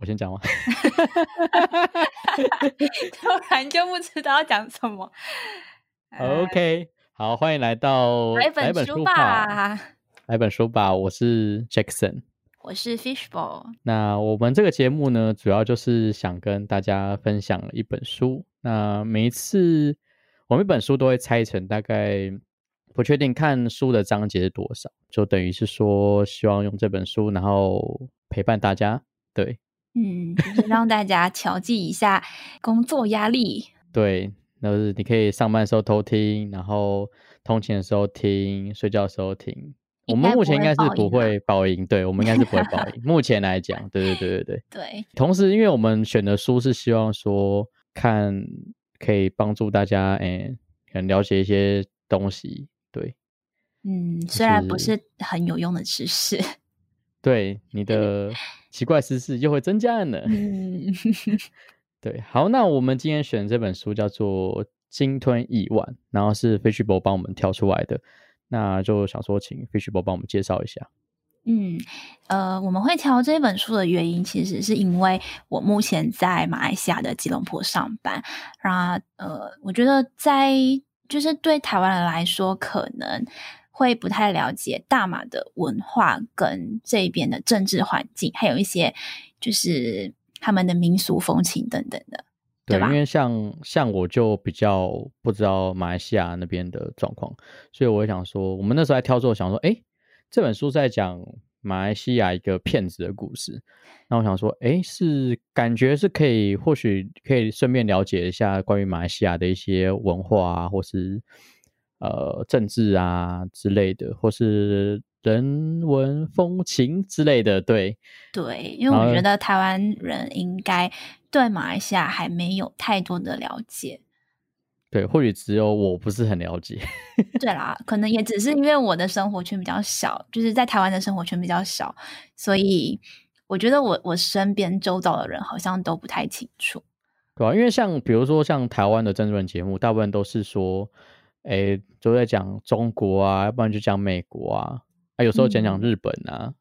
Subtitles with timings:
[0.00, 0.40] 我先讲吗？
[3.12, 5.12] 突然就不知道讲什么。
[6.18, 9.78] OK，好，欢迎来到来本本书吧，吧，
[10.24, 12.22] 来本书吧，我是 Jackson。
[12.62, 13.66] 我是 Fishball。
[13.82, 18.42] 那我们这个节目呢，主要就是想跟大家分享一本书。
[18.62, 19.94] 那每一次
[20.46, 22.32] 我们一本书都会拆成大概
[22.94, 29.02] 不确定看书的章节是多少，就等于是说希望用这本书，然后陪伴大家。
[29.32, 29.58] 对
[29.94, 32.22] 嗯，就是让大家调剂一下
[32.60, 33.66] 工作压力。
[33.92, 37.08] 对，那就是你可以上班的时候偷听，然后
[37.42, 39.74] 通勤的时候听，睡觉的时候听。
[40.06, 43.00] 我们目前应该是不会报音，对我们应该是不会报音。
[43.04, 44.62] 目前来讲，对对对对对。
[44.70, 47.64] 对，同时，因为我们选的书是希望说
[47.94, 48.44] 看
[48.98, 50.52] 可以帮助大家，哎，
[50.92, 52.68] 可能了解一些东西。
[52.90, 53.14] 对
[53.84, 56.40] 嗯，虽然不是很有用的知识，
[57.22, 58.32] 对，你的
[58.70, 60.22] 奇怪事事又会增加了呢。
[60.26, 60.86] 嗯，
[62.00, 68.00] 对，好，那我们今天选这本书叫做《鲸吞亿万》，然后是 Fishbowl 帮我们挑出来的。
[68.48, 70.88] 那就想说，请 Fishbowl 帮我们介绍一下。
[71.44, 71.78] 嗯，
[72.26, 78.22] 呃，我们会挑这本书的原因，其实是因为我目前在马来西亚的吉隆坡上班。
[78.62, 80.52] 那呃，我觉得在
[81.08, 83.24] 就是对台湾人来说，可能
[83.80, 88.94] 会不太了解大马的文化跟这边的政治环境，还有一些
[89.40, 92.26] 就是他们的民俗风情等等的。
[92.66, 97.34] 对，吧因为像像我就比较不知道马来西亚那边的状况，
[97.72, 99.74] 所以我想说，我们那时候在挑的时候想说，哎，
[100.30, 101.18] 这本书在讲
[101.62, 103.62] 马来西亚一个骗子的故事，
[104.08, 111.22] 那我想说，哎，是感觉是可以，或许可以顺便了解一下关于马来西亚的一些文化啊，或是
[112.00, 117.96] 呃政治啊之类的，或是人文风情之类的，对。
[118.32, 120.90] 对，因为我觉得台湾人应该
[121.30, 124.00] 对马来西亚还没有太多的了解。
[124.90, 126.80] 对，或许只有我不是很了解。
[127.38, 131.94] 对啦，可能也只是因为我的生活圈比较小，就是在台湾的生活圈比较小，
[132.34, 132.98] 所以
[133.46, 136.82] 我觉得我我身边周遭的人好像都不太清楚。
[137.36, 140.90] 对啊，因为像比如说像台湾的政论节目，大部分都是说，
[141.42, 144.82] 哎，都在讲中国啊，要不然就讲美国啊，
[145.16, 146.52] 啊，有时候讲讲嗯日本啊，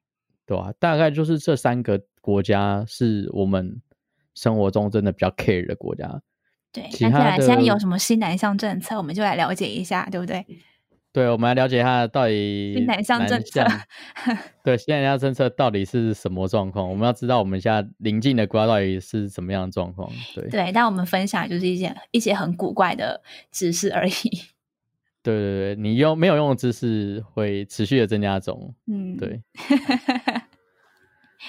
[0.45, 3.81] 对吧、大概就是这三个国家是我们
[4.33, 6.21] 生活中真的比较 care 的国家。
[6.71, 10.45] 对，那既其他的然现在有什么新南向政策，我们就来了解一下，对不对？
[11.11, 13.81] 对，我们来了解一下到底新南向政策向
[14.63, 16.87] 对新南向政策到底是什么状况？
[16.87, 20.07] 我们要知道我们现在邻近的国家到底是什么样的状况。
[20.35, 24.13] 对，对，但我们分享就是一些一些很古怪的知识而已。
[25.21, 28.73] 对对对，你用没有用的知识会持续的增加中。
[28.87, 29.41] 嗯，对。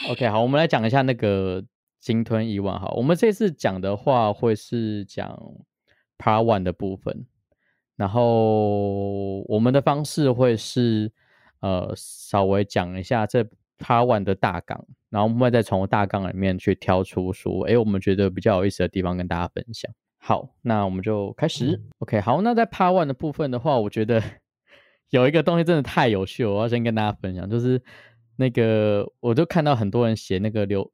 [0.09, 1.65] OK，好，我们来讲一下那个
[1.99, 2.79] 鲸吞亿万。
[2.79, 5.29] 好，我们这次讲的话会是讲
[6.19, 7.27] Part One 的部分，
[7.97, 11.13] 然后我们的方式会是
[11.61, 13.43] 呃稍微讲一下这
[13.79, 19.93] Part One 的大纲，然后我们会再从大纲里面去挑出说，诶，我们觉得比较有意思的地方跟大家分享。
[20.23, 21.81] 好，那我们就开始。
[21.99, 24.23] OK，好，那在 Part One 的部分的话，我觉得
[25.09, 27.83] 有一个东西真的太有趣了，我要先跟大家分享，就是
[28.37, 30.85] 那个我就看到很多人写那个刘，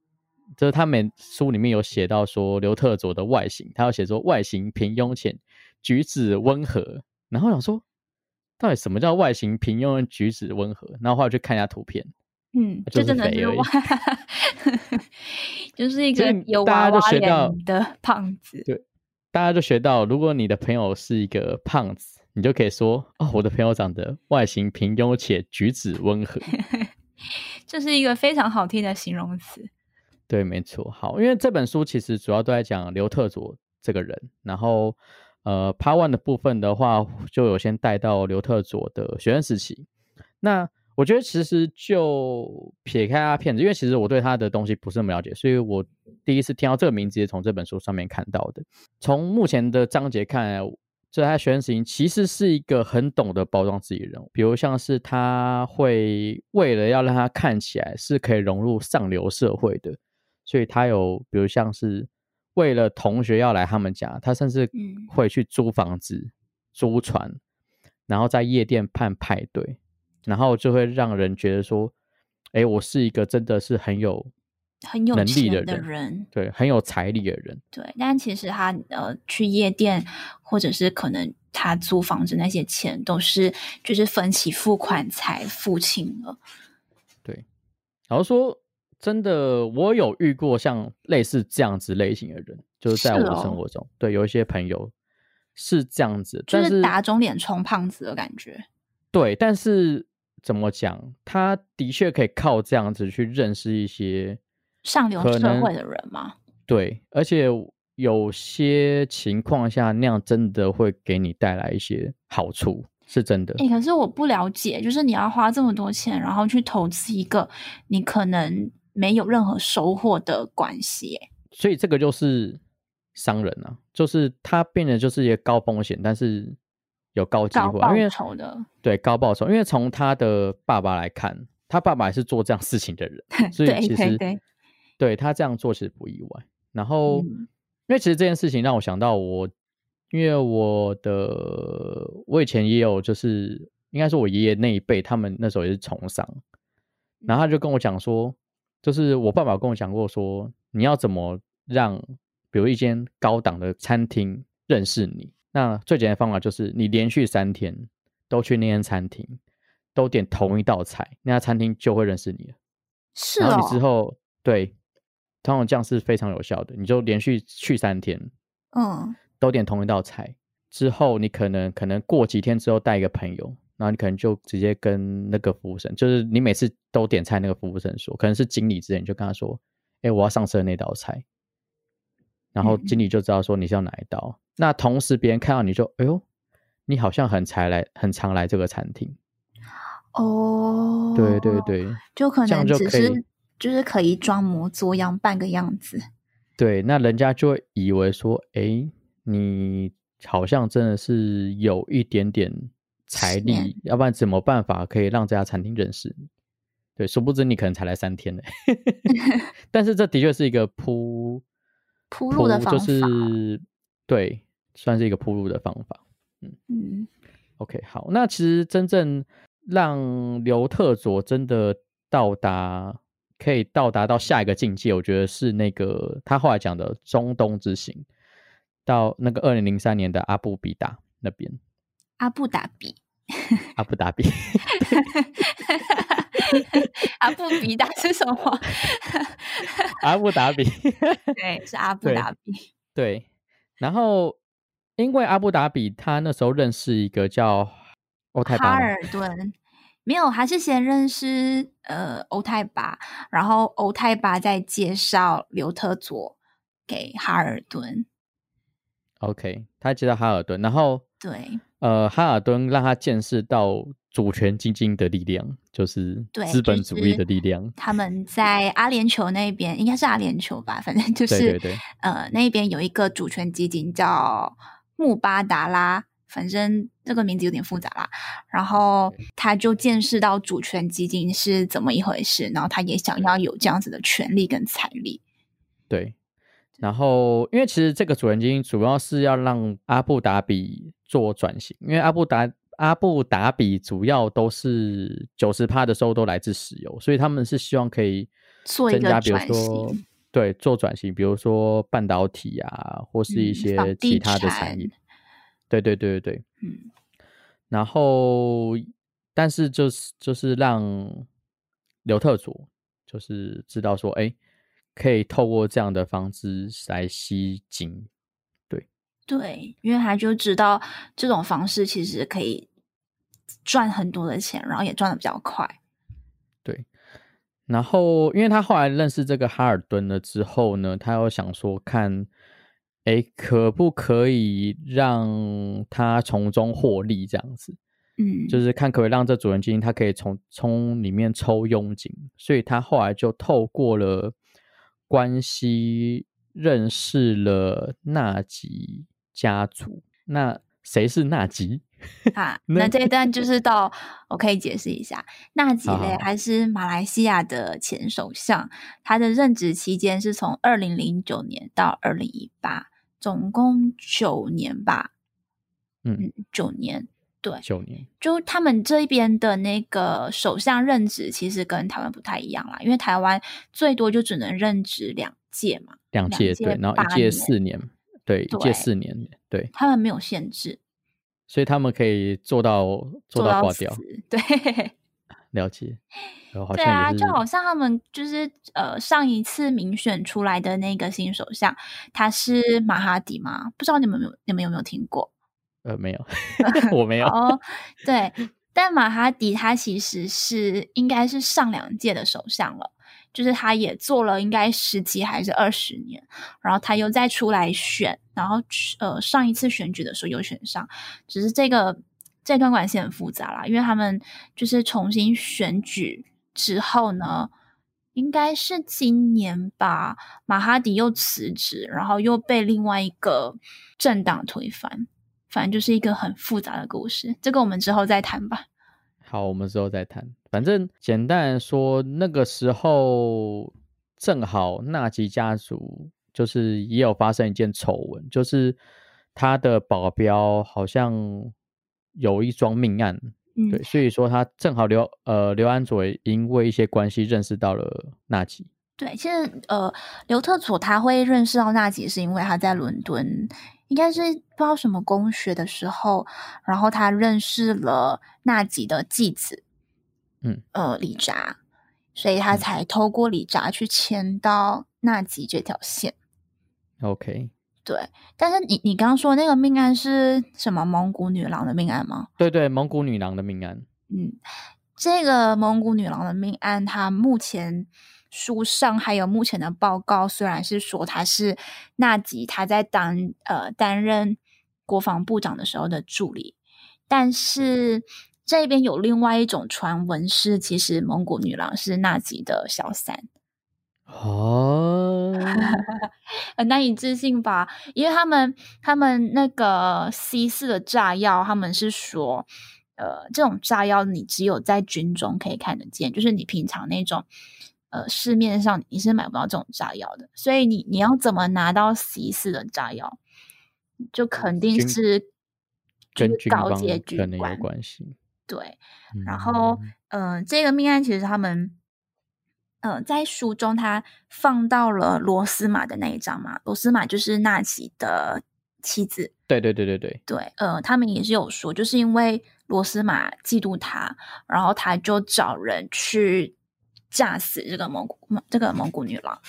[0.57, 5.37] 就是他们书里面有写到说刘特佐的外形，他要写说外形平庸浅
[5.83, 7.83] 举止温和，然后想说
[8.57, 10.89] 到底什么叫外形平庸举止温和？
[11.01, 12.07] 然后后来去看一下图片，
[12.55, 13.65] 嗯，就真的是肥而已哇，
[15.75, 18.85] 就是一个有娃娃家就学到脸的胖子。
[19.37, 26.41] 大家就学到，如果你的朋友是一个胖子，你就可以说哦，我的朋友长得外形平庸且举止温和。
[27.69, 29.63] 这是一个非常好听的形容词。
[30.27, 30.91] 对，没错。
[30.91, 34.97] 好，因为这本书其实主要都在讲刘特佐这个人，然后
[35.43, 39.87] 呃，Part One 的部分的话，就有先带到刘特佐的学生时期。
[40.41, 45.85] 那我觉得其实就撇开他骗子，因为其实我对他的东西不是那么了解，所以我
[46.25, 48.63] 第一次听到这个名字也从这本书上面看到的。
[48.99, 50.61] 从目前的章节看来，
[51.11, 59.95] 这他学生时期其实是一个很懂得包装自己的人物，比如像是他会为了要让他看起来是可以融入上流社会的，
[60.47, 62.09] 所以他有比如像是
[62.55, 66.31] 为了同学要来他们家，他甚至嗯会去租房子、
[66.73, 67.35] 租船，
[68.07, 69.77] 然后在夜店办派对，
[70.27, 71.91] 然后就会让人觉得说，
[72.53, 74.27] 哎，我是一个真的是很有
[74.83, 77.59] 很有能力的人的人，对很有财力的人。
[77.71, 80.05] 对，但其实他呃去夜店，
[80.43, 86.39] 或者是可能他租房子那些钱，都是就是分期付款才付清了。
[88.09, 88.57] 然后说
[89.01, 94.93] 真的，我有遇过像类似这样子类型的人，就是在我的生活中，对，有一些朋友
[95.57, 98.67] 是这样子，就是打肿脸充胖子的感觉。
[99.11, 100.07] 对，但是
[100.47, 104.39] 怎么讲，他的确可以靠这样子去认识一些
[104.85, 106.35] 上流社会的人吗？
[106.65, 107.49] 对，而且
[107.97, 113.57] 有些情况下那样真的会给你带来一些好处，是真的。
[113.59, 117.51] 哎、可是我不了解，就是你要花这么多钱，然后去投资一个
[117.89, 122.61] 你可能没有任何收获的关系、诶所以这个就是
[123.15, 126.55] 商人啊，就是他变得就是一个高风险，但是
[127.17, 131.37] 有高机会啊，因为酬的，对高报酬，因为从他的爸爸来看，
[131.67, 134.41] 他爸爸也是做这样事情的人， 所以其实对对，
[134.99, 136.47] 对他这样做其实不意外。
[136.73, 137.49] 然后，嗯
[137.89, 139.49] 因为其实这件事情让我想到我，
[140.11, 146.29] 因为我的我以前也有，就是应该说我爷爷那一辈，他们那时候也是从商，
[147.21, 148.35] 然后他就跟我讲说，
[148.83, 151.97] 就是我爸爸跟我讲过说，你要怎么让
[152.51, 155.33] 比如一间高档的餐厅认识你？
[155.57, 157.89] 那最简单的方法就是你连续三天
[158.29, 159.27] 都去那间餐厅，
[159.95, 162.57] 都点同一道菜，那家餐厅就会认识你了。
[163.15, 164.67] 是然后你之哦，后对，
[165.43, 166.75] 通常这样是非常有效的。
[166.77, 168.21] 你就连续去三天，
[168.73, 170.37] 嗯，都点同一道菜，
[170.69, 179.59] 之后你可能可能过几天之后带一个朋友，然后你可能就直接跟那个服务生，就是你每次都点菜那个服务生说，可能是经理之类，你就跟他说，
[180.03, 181.25] 哎，我要上车那道菜，
[182.53, 184.39] 然后嗯经理就知道说你是要哪一道。
[184.57, 186.23] 那同时别人看到你就，哎呦，
[186.87, 189.17] 你好像很常来，很常来这个餐厅。
[190.15, 193.25] 哦，对对，对，就可能只是
[193.59, 196.01] 就是可以装模作样，扮个样子。
[196.57, 198.91] 对，那人家就会以为说，哎，
[199.25, 199.93] 你
[200.25, 202.51] 好像真的是有一点点
[203.07, 206.29] 财钱力，要不然怎么办法可以让这家餐厅认识你？
[206.95, 208.43] 对，殊不知你可能才来三天呢。
[209.71, 211.43] 但是这的确是一个铺
[212.09, 213.61] 铺路的方就法是
[214.07, 214.46] 对，
[214.77, 216.01] 算是一个铺路的方法。
[216.69, 217.09] 嗯
[217.57, 219.25] ，OK，好，那其实真正
[219.67, 221.77] 让刘特佐真的
[222.09, 223.01] 到达
[223.39, 228.05] 可以到达到下一个境界，我觉得是那个他后来讲的中东之行，
[228.85, 231.59] 到那个二零零三年的阿布比达那边，
[232.19, 232.95] 阿布达比，
[233.75, 234.29] 阿布达比，
[237.19, 238.61] 阿布比达是什么？
[240.03, 240.63] 阿布达比，
[241.35, 242.53] 对，是阿布对达比。
[242.95, 243.29] 对，
[243.77, 244.37] 然后
[244.97, 247.71] 因为阿布达比他那时候认识一个叫
[248.33, 249.53] 欧泰哈巴哈尔顿
[250.05, 252.99] 没有，还是先认识呃欧泰巴，
[253.31, 256.37] 然后欧泰巴再介绍刘特佐
[256.87, 258.07] 给哈尔顿。
[259.19, 267.73] ，OK，他介绍哈尔顿，然后对呃，哈尔顿让他见识到主权基金的力量，就是对资本主义的力量。
[267.77, 274.57] 他们在阿联酋那边，应该是阿联酋吧，反正就是对对对呃那边有一个主权基金叫
[274.97, 278.11] 穆巴达拉，反正这个名字有点复杂啦。
[278.49, 285.21] 然后他就见识到主权基金是怎么一回事，然后他也想要有这样子的权利跟财力。
[285.89, 286.15] 对。
[286.79, 298.29] 然后，因为其实这个主权基金主要是要让阿布达比做转型，因为阿布达阿布达比主要都是九十趴的收入都来自石油，所以他们是希望可以
[298.67, 300.06] 做一个增加，比如说型
[300.37, 304.87] 对做转型，比如说半导体啊，或是一嗯些其他的产产业。
[305.67, 306.45] 对对对对对。
[306.61, 306.91] 嗯，
[307.71, 308.73] 然后，
[309.33, 310.85] 但是就是就是让
[312.03, 312.69] 刘特佐
[313.07, 314.31] 就是知道说，哎，
[314.95, 318.07] 可以透过这样的方式来吸金。
[318.69, 318.87] 对
[319.27, 320.83] 对，因为他就知道
[321.17, 322.69] 这种方式其实可以
[323.65, 325.81] 赚很多的钱，然后也赚的比较快。
[327.67, 332.27] 然后，因为他后来认识这个哈尔顿了之后呢，他又想说看，
[333.05, 337.75] 哎，可不可以让他从中获利这样子。
[338.19, 344.33] 嗯，就是看可不可以让这主人基金他可以从从里面抽佣金，所以他后来就透过了
[345.09, 349.05] 关系认识了纳吉
[349.35, 350.03] 家族。
[350.25, 351.83] 那谁是纳吉？
[352.35, 353.91] 啊，那那这一段就是到
[354.29, 355.25] 我可以解释一下，
[355.55, 358.71] 纳吉嘞还是马来西亚的前首相，
[359.03, 362.89] 他的任职期间是从二零零九年到二零一八，
[363.19, 365.13] 总共九年吧，
[366.05, 367.09] 嗯，嗯，九年。
[367.41, 368.07] 对，九年。
[368.21, 373.41] 就他们这边的那个首相任职，其实跟台湾不太一样啦，因为台湾
[373.73, 377.81] 最多就只能任职两届嘛，两届届对，然后一届四年，
[378.27, 379.17] 对，一届四年，
[379.49, 380.81] 对，他们没有限制，
[381.47, 382.85] 所以他们可以做到
[383.29, 384.03] 做到挂掉，死。
[384.29, 384.93] 对，
[385.53, 385.97] 了解。
[386.75, 391.77] 对啊，就好像他们就是呃上一次民选出来的那个新首相，
[392.15, 393.71] 他是马哈迪吗？
[393.77, 395.31] 不知道你们有你们有没有听过？
[395.85, 396.27] 呃没有，
[396.97, 397.27] 我没有。
[397.27, 397.61] 哦，
[398.07, 398.33] 对，
[398.73, 402.91] 但马哈迪他其实是应该是上两届的首相了，
[403.37, 406.27] 就是他也做了应该十几还是二十年，
[406.63, 408.57] 然后他又再出来选，然后
[408.99, 410.89] 呃上一次选举的时候又选上，
[411.29, 411.99] 只是这个
[412.43, 414.19] 这段关系很复杂啦，因为他们
[414.55, 416.25] 就是重新选举。
[416.55, 417.51] 之后呢，
[418.15, 420.17] 应该是今年吧，
[420.47, 423.55] 马哈迪又辞职，然后又被另外一个
[423.99, 425.07] 政党推翻，
[425.51, 427.37] 反正就是一个很复杂的故事。
[427.43, 428.65] 这个我们之后再谈吧。
[429.29, 430.27] 好，我们之后再谈。
[430.51, 433.73] 反正简单说，那个时候
[434.17, 438.77] 正好纳吉家族就是也有发生一件丑闻，就是
[439.35, 441.13] 他的保镖好像
[442.13, 443.21] 有一桩命案。
[443.71, 448.67] 对，所以说他正好刘呃刘安佐因为一些关系认识到了纳吉。
[448.97, 449.93] 对，其实呃
[450.27, 453.49] 刘特佐他会认识到纳吉，是因为他在伦敦
[453.89, 454.21] 应该是
[454.57, 456.27] 不知道什么公学的时候，
[456.65, 459.63] 然后他认识了纳吉的继子，
[460.43, 461.59] 嗯呃李扎，
[462.15, 466.15] 所以他才透过李扎去签到纳吉这条线。
[467.03, 467.51] OK。
[467.85, 472.27] 对，但是你你刚刚说那个命案是什么蒙古女郎的命案吗？
[472.37, 473.81] 对对，蒙古女郎的命案。
[474.09, 474.33] 嗯，
[474.97, 477.87] 这个蒙古女郎的命案，它目前
[478.29, 481.57] 书上还有目前的报告，虽然是说她是
[481.95, 484.37] 纳吉他在担呃担任
[484.87, 486.55] 国防部长的时候的助理，
[487.09, 488.03] 但是
[488.47, 493.25] 这边有另外一种传闻是，其实蒙古女郎是纳吉的小三。
[494.07, 495.35] 哦，
[496.57, 497.69] 很难以置信吧？
[497.93, 502.47] 因为他们他们那个 C 四的炸药，他们是说，
[502.95, 507.25] 呃，这种炸药你只有在军中可以看得见，就是你平常那种，
[507.91, 510.29] 呃，市面上你是买不到这种炸药的。
[510.37, 513.19] 所以你你要怎么拿到 C 四的炸药，
[514.13, 515.31] 就肯定是
[516.15, 518.17] 跟高阶军官有关系。
[518.47, 518.79] 对，
[519.25, 521.73] 然后，嗯，这个命案其实他们。
[522.81, 528.41] 嗯，在书中他放到了罗斯玛的那一张嘛，罗斯玛就是纳吉的
[528.81, 529.33] 妻子。
[529.49, 536.55] 对对对对对对，呃，他们也是有说，就是因为罗斯玛嫉妒他，然后他就找人去
[537.11, 538.17] 炸死这个蒙古
[538.49, 539.41] 这个蒙古女郎。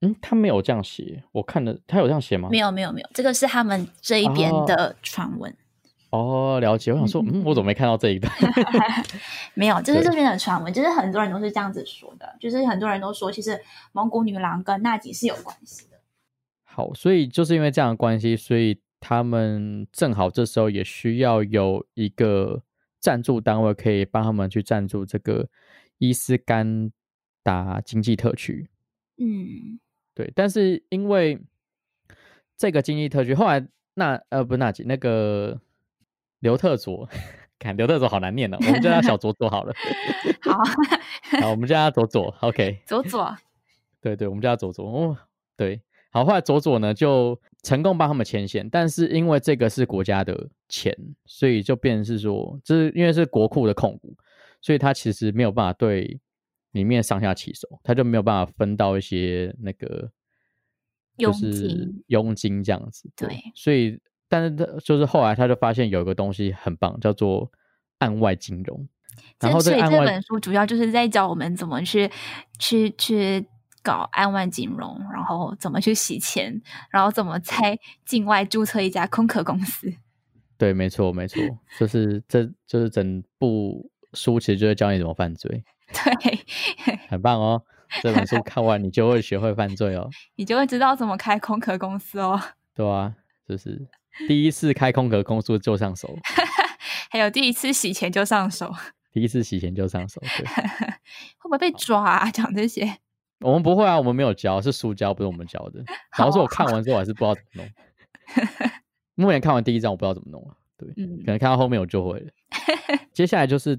[0.00, 2.48] 嗯，他没有这样写，我看的他有这样写吗？
[2.50, 5.54] 没有没有没有，这个是他们这一边的传闻。
[6.10, 6.92] 哦，了解。
[6.92, 8.32] 我想说，嗯，我怎么没看到这一段？
[9.54, 13.60] 没有，这是这边的传闻，就是很多人都是这样子说的，就是很多人都说，其实
[13.92, 15.96] 蒙古女郎跟纳吉是有关系的。
[16.62, 22.62] 好，所以就是因为这样的关系，所以他们正好这时候也需要有一个
[23.00, 25.48] 赞助单位，可以帮他们去赞助这个
[25.98, 26.92] 伊斯干
[27.42, 28.68] 达经济特区。
[29.18, 29.80] 嗯，
[30.16, 30.32] 对。
[30.34, 31.38] 但是因为
[32.56, 35.60] 这个经济特区后来，那呃，不是纳吉那个。
[36.40, 37.08] 刘特佐，
[37.58, 39.72] 看刘特佐好难念哦，我们叫他小佐佐好了。
[40.44, 40.62] 好，
[41.40, 42.78] 好，我们叫他佐佐，OK。
[42.86, 43.34] 佐佐，
[44.02, 44.86] 对对，我们叫他左左。
[44.86, 45.16] 哦，
[45.56, 45.80] 对，
[46.10, 50.94] 好，后来佐佐呢就成功帮他们牵线，但是因为这个是国家的钱，
[51.24, 54.14] 所以就变成是说，就是因为是国库的控股，
[54.60, 56.20] 所以他其实没有办法对
[56.76, 60.12] 里面上下其手，他就没有办法分到一些那个
[61.16, 63.10] 佣金，佣金这样子。
[63.16, 64.00] 对，所以。
[64.28, 67.48] 但是他就是后来他就发现有一个东西很棒，叫做
[67.98, 68.88] 案外金融。
[69.38, 72.10] 然后所以这本书主要就是在教我们怎么去
[72.58, 73.46] 去去
[73.84, 79.94] 搞案外金融，然后怎么去洗钱，然后怎么在境外注册一家空壳公司。
[80.58, 81.40] 对，没错，没错，
[81.78, 85.64] 就是这就是整部书其实就是教你怎么犯罪。
[86.20, 87.62] 对，很棒哦！
[88.02, 92.40] 这本书 看完你就会学会犯罪哦， 你就会知道怎么开空壳公司哦。
[92.74, 93.14] 对啊，
[93.48, 93.86] 就是。
[94.26, 96.16] 第一次开空壳公司就上手，
[97.10, 98.74] 还有第一次洗钱就上手，
[99.12, 102.02] 第一次洗钱就上手，对，会不会被抓？
[102.02, 102.30] 啊？
[102.30, 102.96] 讲这些，
[103.40, 105.84] 我们不会啊，我们没有教，是书教，不是我们教的。
[106.16, 107.62] 然后说我看完之后还是不知道怎么
[109.14, 112.30] 弄，目前看完第一章我不知道怎么弄了，对，可能看到后面我就会了。
[113.12, 113.78] 接下来就是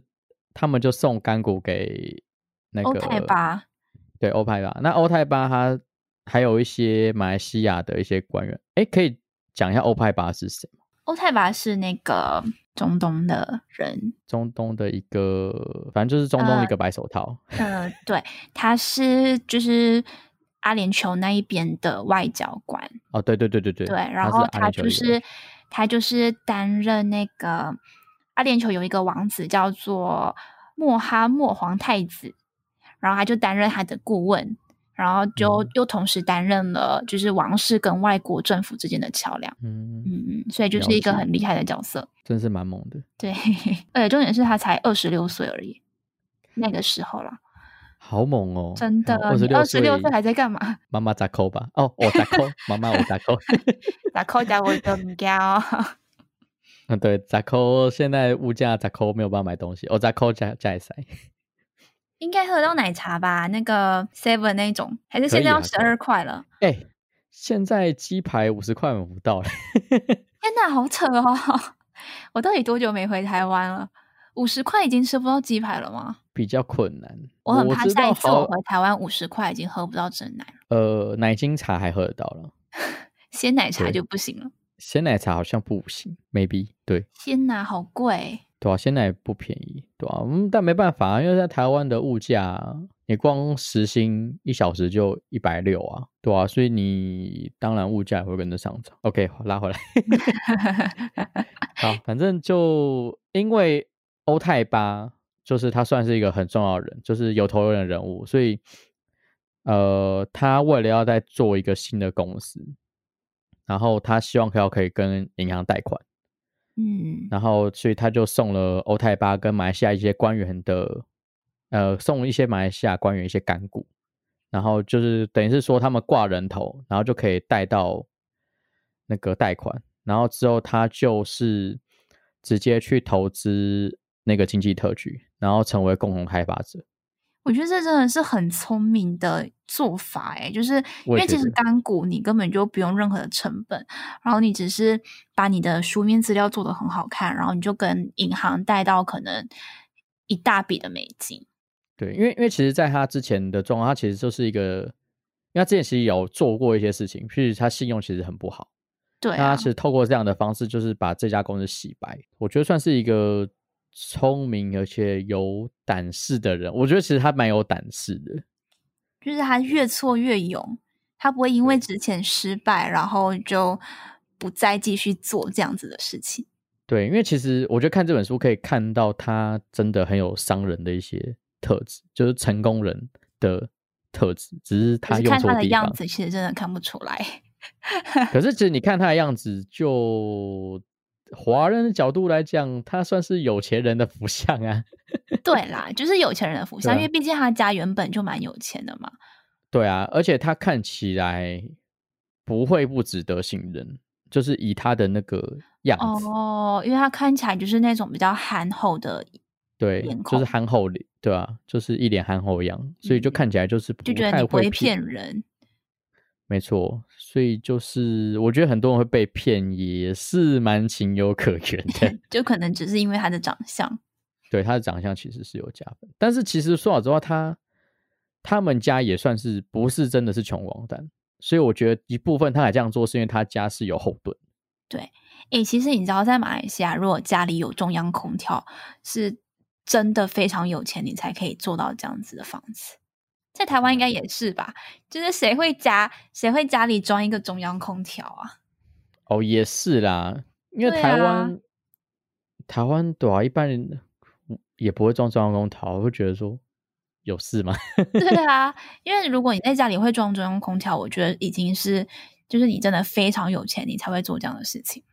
[0.58, 2.24] 他们就送干股给
[2.72, 3.64] 那个欧泰巴，
[4.20, 4.78] 对，欧泰巴。
[4.82, 5.80] 那欧泰巴他
[6.26, 9.18] 还有一些马来西亚的一些官员，哎，可以。
[9.58, 10.70] 讲一下欧派巴是谁
[11.06, 12.44] 欧泰巴是那个
[12.76, 15.52] 中东的人，中东的一个，
[15.92, 17.36] 反正就是中东一个白手套。
[17.58, 18.24] 呃，对，
[18.54, 20.04] 他是就是
[20.60, 22.88] 阿联酋那一边的外交官。
[23.10, 23.88] 哦，对对对对对。
[23.88, 25.20] 对，然后他就是
[25.72, 27.76] 他就是担任那个
[28.38, 30.36] 阿联酋有一个王子叫做
[30.76, 32.36] 莫哈莫皇太子，
[33.00, 34.56] 然后他就担任他的顾问，
[34.94, 39.52] 然后就又同时担任了就是王室跟外国政府之间的桥梁。
[39.64, 42.08] 嗯，嗯嗯，所以就是一个很厉害的角色。
[42.24, 43.02] 真是蛮猛的。
[43.18, 43.34] 对，
[43.92, 45.82] 而且重点是他才二十六岁而已，
[46.54, 47.32] 那个时候了，
[47.98, 48.74] 好猛哦！
[48.76, 50.78] 真的，二十六岁岁还在干嘛？
[50.90, 51.70] 妈妈咋扣吧？
[51.74, 53.36] 哦，我咋扣，妈妈我咋扣。
[54.14, 55.60] 打扣加我的物件哦。
[56.88, 60.96] 嗯，对，咋扣现在物价咋扣没有办法买东西，哦，咋扣加加一塞。
[62.20, 63.48] 应该喝到奶茶吧？
[63.48, 66.46] 那个 Seven 那种，还是现在要十二块了？
[66.62, 66.76] 哎、
[67.30, 69.50] 现在鸡排五十块买不到了。
[69.90, 71.24] 天哪，好扯哦！
[72.34, 73.90] 我到底多久没回台湾了？
[74.36, 76.18] 五十块已经吃不到鸡排了吗？
[76.34, 77.20] 比较困难。
[77.44, 82.50] 我很怕下一次我回台湾五十块已经喝不到真奶了，呃奶精茶还喝得到了，
[83.32, 84.50] 鲜奶茶就不行了。
[84.78, 87.06] 鲜奶茶好像不行，maybe 对。
[87.14, 92.76] 鲜奶好贵，对啊，鲜奶不便宜，对啊，嗯，但没办法啊，因为在台湾的物价，
[93.08, 98.96] 你光时薪一小时就一百六啊，对啊，所以你当然物价也会跟着上涨。
[99.02, 99.78] OK，好拉回来，
[101.78, 103.88] 好，反正就因为
[104.26, 105.12] 欧泰巴，
[105.44, 108.60] 就是他算是一个很重要的人，就是有头有脸的人物，所以
[109.64, 112.60] 呃，他为了要再做一个新的公司，
[113.68, 116.02] 然后他希望可要可以跟银行贷款。
[116.78, 121.06] 嗯，然后所以他就送了欧泰巴跟马来西亚一些官员的，
[121.70, 123.88] 呃，送一些马来西亚官员一些干股，
[124.52, 128.06] 然后就是等于是说他们挂人头，然后就可以贷到
[129.08, 131.80] 那个贷款，然后之后他就是
[132.44, 136.86] 直接去投资那个经济特区，然后成为共同开发者。
[137.48, 140.76] 我觉得这真的是很聪明的做法，诶，就是
[141.06, 143.86] 因为其实干股你根本就不用任何的成本，
[144.22, 145.00] 然后你只是
[145.34, 149.48] 把你的书面资料做得很好看，然后你就跟银行贷到可能
[150.28, 151.46] 一大笔的美金。
[151.96, 154.82] 对，因为因为其实在他之前的状况，他其实就是一个，
[155.54, 158.70] 因为他之前其实有做过一些事情，譬如他信用其实很不好。
[159.22, 162.20] 对啊那他，是透过这样的方式，就是把这家公司洗白。
[162.40, 163.50] 我觉得算是一个
[164.00, 166.72] 聪明而且有胆识的人。
[166.72, 168.44] 我觉得其实他蛮有胆识的。
[169.20, 170.78] 就是他越挫越勇，
[171.18, 173.80] 他不会因为之前失败，然后就
[174.38, 176.46] 不再继续做这样子的事情。
[176.86, 183.70] 对，因为其实我觉得看这本书可以看到他真的很有商人的一些特质，就是成功人的
[184.12, 185.66] 特质，只是他用可是看他的。
[185.66, 187.42] 样子，其实真的看不出来。
[188.32, 190.82] 可是其实你看他的样子，就
[191.32, 194.84] 华人的角度来讲，他算是有钱人的福相啊。
[195.44, 199.12] 对啦，就是有钱人的福相，啊因为毕竟他家原本就蛮有钱的嘛。
[199.70, 201.64] 对啊，而且他看起来
[202.46, 209.26] 不会不值得信任，就是以他的那个样子，哦，因为他看起来就是那种比较憨厚的，
[209.78, 215.44] 对，就是憨厚脸，对啊，就是一脸憨厚样，所以就嗯看起来就是不就觉得你不会骗骗人。
[216.48, 222.18] 没错，所以就是我觉得很多人会被骗，也是蛮情有可原的。
[222.32, 224.00] 就可能只是因为他的长相。
[224.50, 227.58] 对他的长相其实是有加分，但是其实说老实话，他
[228.42, 231.10] 他们家也算是不是真的是穷光蛋，
[231.42, 234.34] 所以我觉得一部分他还这样做，是因为他家是有后盾。
[234.88, 235.12] 对，
[235.50, 238.66] 诶，其实你知道，在马来西亚，如果家里有中央空调，
[239.04, 239.38] 是
[239.86, 242.96] 真的非常有钱，你才可以做到这样子的房子。
[243.58, 244.74] 在台湾应该也是吧？
[245.10, 248.60] 就是谁会家谁会家里装一个中央空调啊？
[249.26, 251.60] 哦，也是啦，因为台湾、
[252.68, 254.00] 台湾对啊，一般人
[254.76, 256.58] 也不会装中央空调，我会觉得说
[257.24, 257.74] 有事吗？
[258.14, 262.08] 对啊，因为如果你在家里会装中央空调，我觉得已经是
[262.48, 265.04] 就是你真的非常有钱，你才会做这样的事情。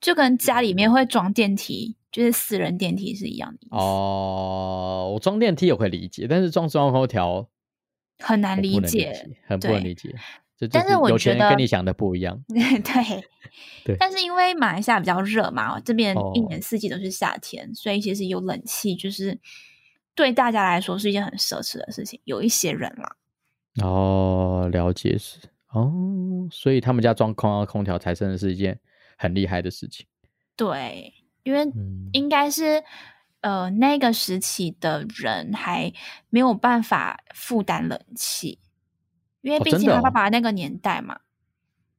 [0.00, 7.48] 就跟家里面会装电梯，就是私人电梯是一样的哦，我装电梯我可以理解，但是装中央空调
[8.18, 9.28] 很难理解。
[9.46, 10.14] 很不能理解。
[10.58, 12.42] 这但就是我觉得跟你想的不一样。
[12.48, 13.22] 对，
[13.84, 19.38] 对但是因为马来西亚比较热嘛，这边一哦年四季都是夏天，所以其实有冷气，就是
[20.14, 22.18] 对大家来说是一件很奢侈的事情。
[22.24, 23.16] 有一些人啦，
[23.82, 25.40] 哦，了解是
[25.72, 25.92] 哦，
[26.50, 28.80] 所以他们家装空空调才真的是一件
[29.18, 30.06] 很厉害的事情。
[30.56, 32.82] 对，因为嗯，应该是
[33.46, 35.92] 呃那个时期的人还
[36.30, 38.58] 没有办法负担冷气，
[39.40, 41.20] 因为毕竟他爸爸那个年代嘛，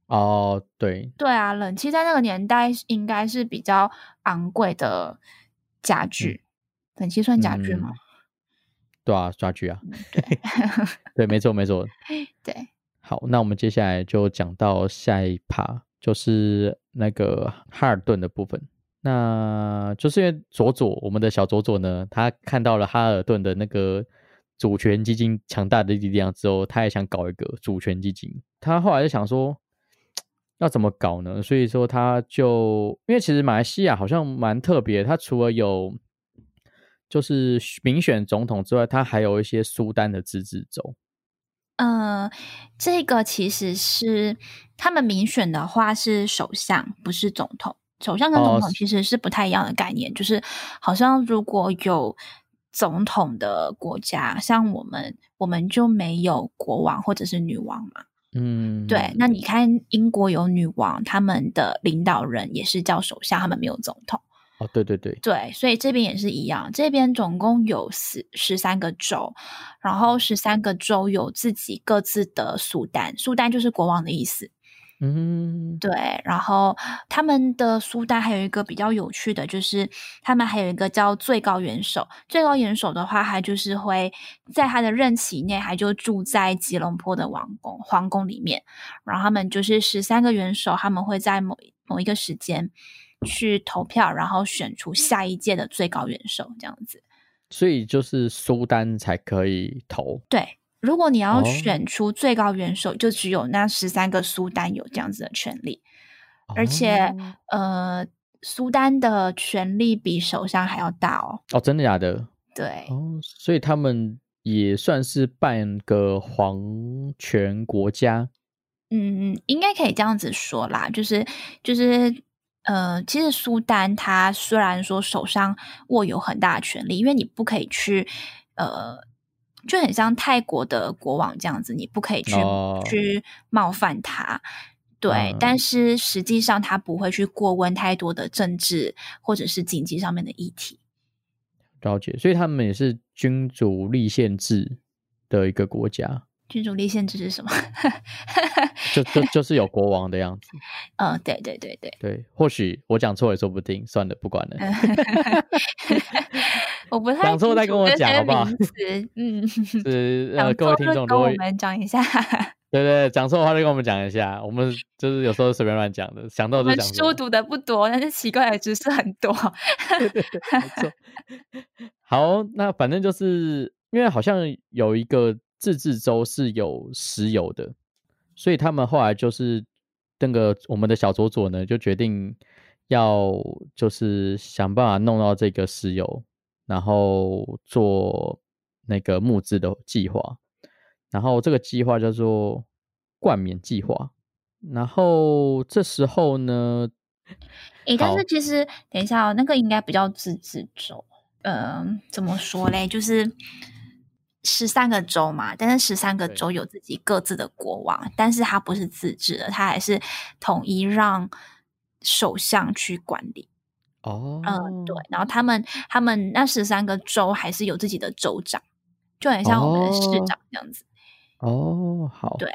[0.07, 3.89] 哦，对，对啊，冷气在那个年代应该是比较
[4.23, 5.21] 昂贵的
[5.81, 6.43] 家具。
[6.97, 7.93] 冷气算家具吗？
[9.05, 9.79] 对啊，家具啊，
[10.11, 10.39] 对
[11.15, 11.87] 对，没错没错。
[12.43, 12.67] 对，
[12.99, 18.61] 好，那我们接下来就讲到下一趴，就是那个哈尔顿的部分。
[19.01, 24.03] 那就是因为佐佐，我们的小佐佐呢，他看到了哈尔顿的那个
[24.57, 28.41] 主权基金强大的力量之后，他也想搞一个主权基金。
[28.59, 29.55] 他后来就想说，
[30.57, 31.41] 要怎么搞呢？
[31.41, 35.95] 所以说他就因为其实马来西亚好像蛮特别，他除了有
[37.07, 40.95] 就是民选总统之外，他还有一些苏丹的自治州。
[41.77, 42.29] 呃，
[42.77, 44.35] 这个其实是
[44.75, 47.77] 他们民选的话是首相，不是总统。
[47.99, 50.41] 首相跟总统其实是不太一样的概念，就是
[50.79, 52.15] 好像如果有
[52.71, 58.03] 总统的国家，像我们，我们就没有国王或者是女王嘛。
[58.35, 59.13] 嗯，对。
[59.15, 64.21] 那你看英国有女王，他们的领导人也是叫首相，他们没有总统。
[64.59, 69.33] 哦，对对对，对，所以这边也是一样，这边总共有十十三个州，
[69.79, 74.51] 然后十三个州有自己各自的苏丹，苏丹就是国王的意思。
[74.99, 75.91] 嗯，对，
[76.23, 76.75] 然后
[77.07, 79.87] 他们的苏丹还有一个比较有趣的，就是
[80.23, 82.07] 他们还有一个叫最高元首。
[82.27, 84.11] 最高元首的话，他就是会
[84.51, 88.63] 在他的任期内，还就住在吉隆坡的王宫皇宫里面。
[89.03, 91.55] 然后他们就是十三个元首，他们会在某
[91.85, 92.71] 某一个时间
[93.23, 97.03] 去投票，然后选出下一届的最高元首，这样子。
[97.51, 100.57] 所以就是苏丹才可以投，对。
[100.79, 105.81] 如果你要选出最高元首，就只有那十三个苏丹有这样子的权利，
[106.55, 107.15] 而且
[107.51, 108.05] 呃，
[108.43, 111.41] 苏丹的权力比首相还要大哦。
[111.51, 112.27] 哦，真的假的？
[112.53, 112.85] 对。
[112.89, 116.61] 哦，所以他们也算是半个皇
[117.17, 118.29] 权国家。
[118.91, 121.25] 嗯嗯，应该可以这样子说啦，就是
[121.63, 122.23] 就是
[122.65, 128.07] 呃，其实苏丹他虽然说手上握有很大的权力，因为你不可以去
[128.53, 129.06] 呃。
[129.67, 132.33] 就很像泰国的国王这样子，你不可以去
[132.89, 134.41] 去冒犯他，
[134.99, 135.35] 对。
[135.39, 140.79] 但是实际上他不会去过问太多的政治或者是经济上面的议题。
[141.81, 144.79] 了解，所以他们也是君主立宪制
[145.29, 146.26] 的一个国家。
[146.49, 147.51] 君主立宪制是什么？
[148.93, 150.47] 就就就是有国王的样子。
[150.97, 152.25] 嗯，对对对对对。
[152.33, 154.57] 或许我讲错也说不定，算了，不管了。
[156.89, 158.47] 我不太讲错再跟我讲好不好？
[159.15, 162.01] 嗯， 是呃，各位听众跟我们讲一下。
[162.71, 164.41] 对对，讲错的话就跟我们讲一下。
[164.43, 166.85] 我们就是有时候随便乱讲的，想到就讲。
[166.93, 169.33] 书读的不多，但是奇怪的知识很多。
[169.99, 170.91] 对对对，没错。
[172.01, 174.37] 好，那反正就是因为好像
[174.69, 175.37] 有一个。
[175.57, 177.73] 自治州是有石油的，
[178.35, 179.65] 所以他们后来就是
[180.19, 182.35] 那个我们的小佐佐呢，就决定
[182.87, 183.33] 要
[183.75, 186.23] 就是想办法弄到这个石油，
[186.67, 188.39] 然后做
[188.85, 190.37] 那个募资的计划，
[191.09, 192.63] 然后这个计划叫做
[193.19, 194.11] 冠冕计划。
[194.71, 196.89] 然后这时候呢，
[197.85, 201.03] 诶，但是其实等一下哦，那个应该不叫自治州，
[201.41, 202.87] 嗯，怎么说嘞？
[202.87, 203.31] 就是。
[204.43, 209.99] 十三个州嘛，但是十三个州有自己各自的国王，但是他不是自治的，他还是
[210.39, 211.29] 统一让
[212.01, 213.49] 首相去管理。
[214.03, 218.61] 哦，嗯，对，然后他们他们那十三个州还是有自己的州长，
[219.19, 220.85] 就很像我们的市长这样子。
[221.39, 222.49] 哦，好，对，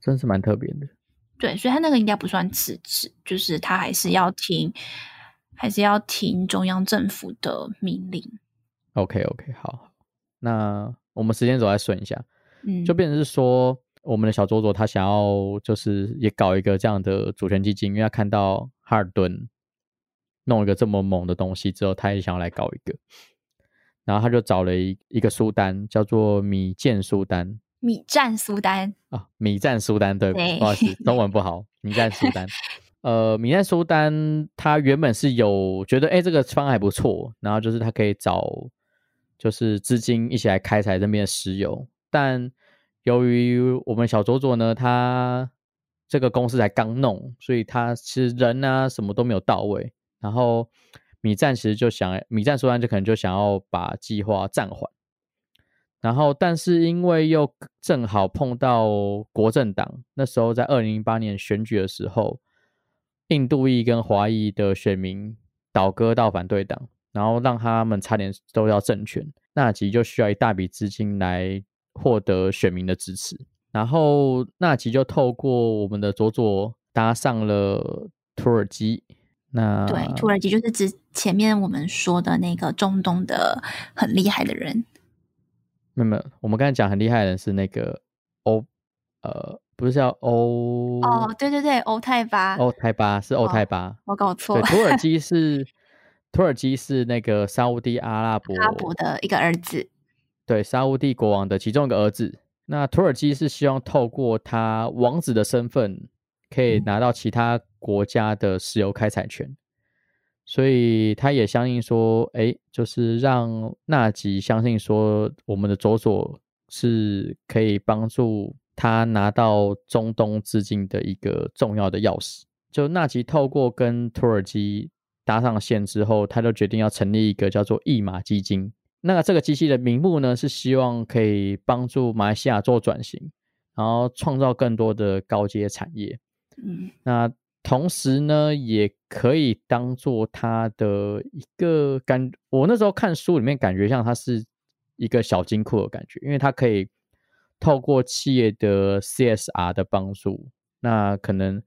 [0.00, 0.88] 真是蛮特别的。
[1.38, 4.72] 对，所以他那个应该不算自治，就是他还是要听，
[5.54, 8.22] 还是要听中央政府的命令。
[8.94, 9.90] OK，OK，好，
[10.38, 10.94] 那。
[11.12, 12.22] 我们时间轴再顺一下，
[12.64, 19.48] 嗯，就变成是说，我们的小佐佐他想要就是也搞一个这样的主权基金，因为他看到哈尔顿
[20.44, 22.96] 弄一个这么猛的东西之后，他也想要来搞一个，
[24.04, 28.94] 然后他就找了一一个苏丹，叫做米建苏丹，米战苏丹。
[29.08, 32.46] 啊，米战苏丹，对，不好意思，中文不好，米战苏丹，
[33.02, 38.70] 呃，米战苏丹他原本是有觉得，哎，这个方案还不错，然后就是他可以找。
[39.40, 42.52] 就是资金一起来开采这边的石油，但
[43.04, 45.50] 由于我们小佐佐呢，他
[46.06, 49.94] 这个公司才刚弄，所以他其实人啊什么都没有到位。
[50.20, 50.68] 然后
[51.22, 54.90] 米赞其实就想，米赞说完就可能就想要把计划暂缓。
[56.02, 57.50] 然后，但是因为又
[57.80, 58.88] 正好碰到
[59.32, 62.40] 国政党，那时候在二零零八年选举的时候，
[63.28, 65.34] 印度裔跟华裔的选民
[65.72, 66.90] 倒戈到反对党。
[67.12, 71.62] 然后让他们差点都要政权，纳吉就需要一大笔资金来
[71.94, 73.36] 获得选民的支持。
[73.72, 79.04] 然后纳吉就透过我们的佐佐搭上了土耳其。
[79.52, 83.60] 那对，土耳其就是指前面我们说的那个中东的
[83.94, 84.84] 很厉害的人。
[85.94, 88.00] 没有，没有，我们刚才讲很厉害的人是那个
[88.44, 88.64] 欧，
[89.22, 95.66] 呃，不是叫欧哦，对对对，欧泰巴，欧泰巴是欧泰巴，我搞错，了，土耳其是
[96.32, 99.88] 土耳其是那个沙烏地阿拉伯阿伯的一个儿子，
[100.46, 102.38] 对沙烏地国王的其中一个儿子。
[102.66, 106.08] 那土耳其是希望透过他王子的身份，
[106.48, 109.56] 可以拿到其他国家的石油开采权，
[110.44, 122.44] 所以他也相信说，哎，就是让纳吉相信说，我们的佐佐是可以帮助他拿到中东资金的一个重要的钥匙。
[122.70, 124.90] 就纳吉透过跟土耳其
[125.24, 128.72] 搭上线之后，他就决定要成立一个叫做义马基金。
[129.00, 133.30] 那这个机器的名目呢，是希望可以帮助马来西亚做转型，
[133.74, 136.18] 然后创造更多的高阶产业。
[136.62, 142.30] 嗯那同时呢，也可以当做它的一个感。
[142.48, 144.44] 我那时候看书里面感觉像它是
[144.96, 146.88] 一个小金库的感觉，因为它可以
[147.58, 150.48] 透过企业的 CSR 的帮助，
[150.80, 151.62] 那可能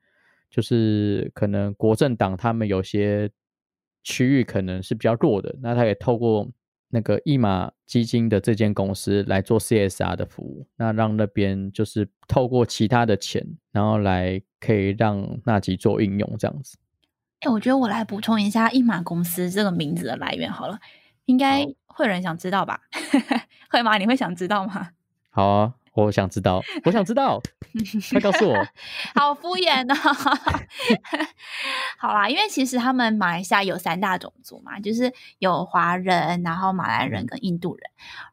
[0.49, 3.29] 就是可能国政党他们有些
[4.03, 6.49] 区域可能是比较弱的，那他也透过
[6.89, 16.77] 那个易马基金的这间公司来做 CSR 的服务，那让那边就是透过其他的钱，然后来可以让纳吉做应用这样子。
[17.39, 20.79] 哎、我觉得我来补充一下一马公司这个名字的来源好了，
[21.25, 22.81] 应该会有人想知道吧？
[23.69, 23.97] 会吗？
[23.97, 24.91] 你会想知道吗？
[25.29, 27.41] 好啊，我想知道，我想知道，
[28.11, 28.55] 快告诉我。
[29.13, 29.95] 好敷衍哦。
[31.99, 37.83] 好啦，因为其实他们马来西亚有三大种族嘛，就是有华人，然后马来人跟印度人。